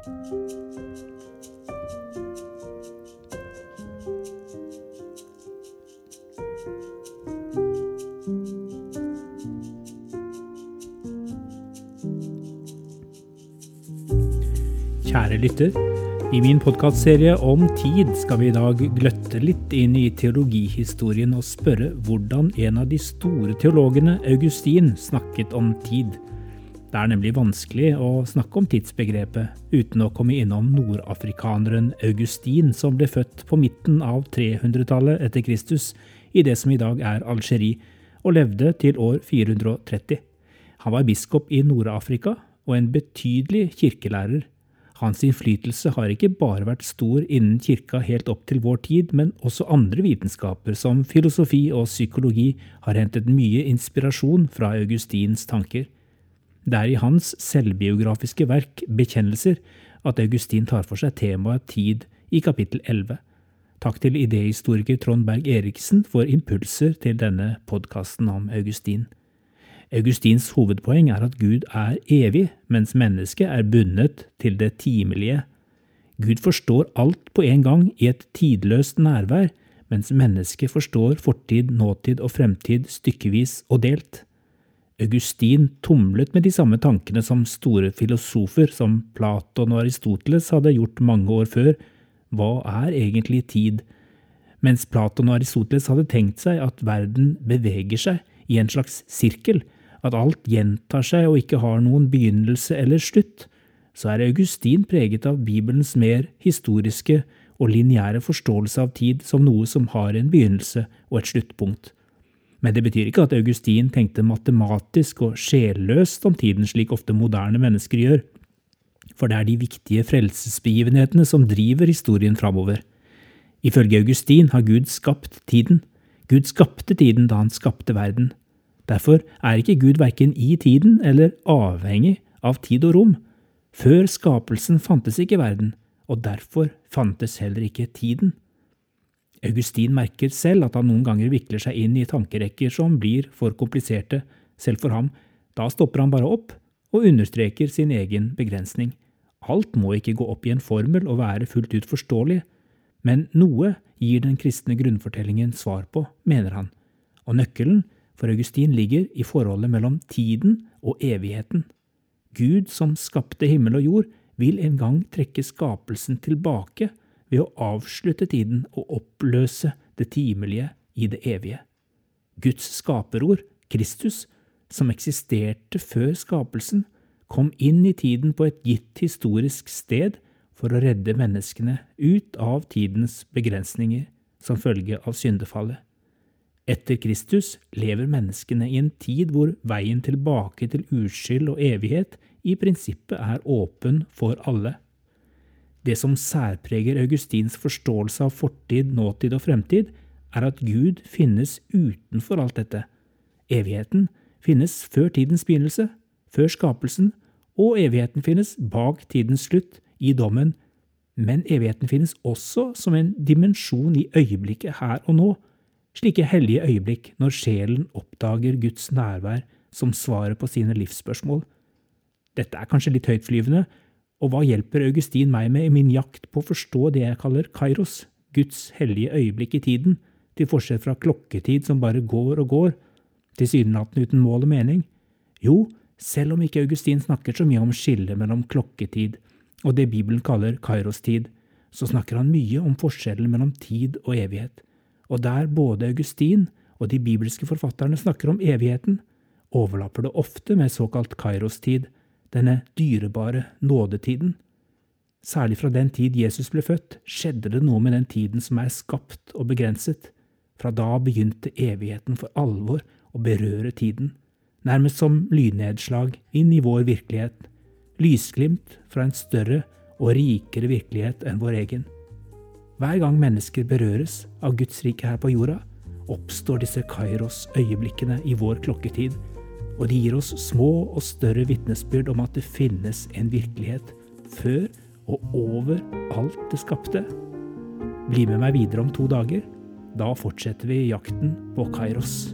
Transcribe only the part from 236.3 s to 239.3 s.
om ikke Augustin snakker så mye om skillet mellom klokketid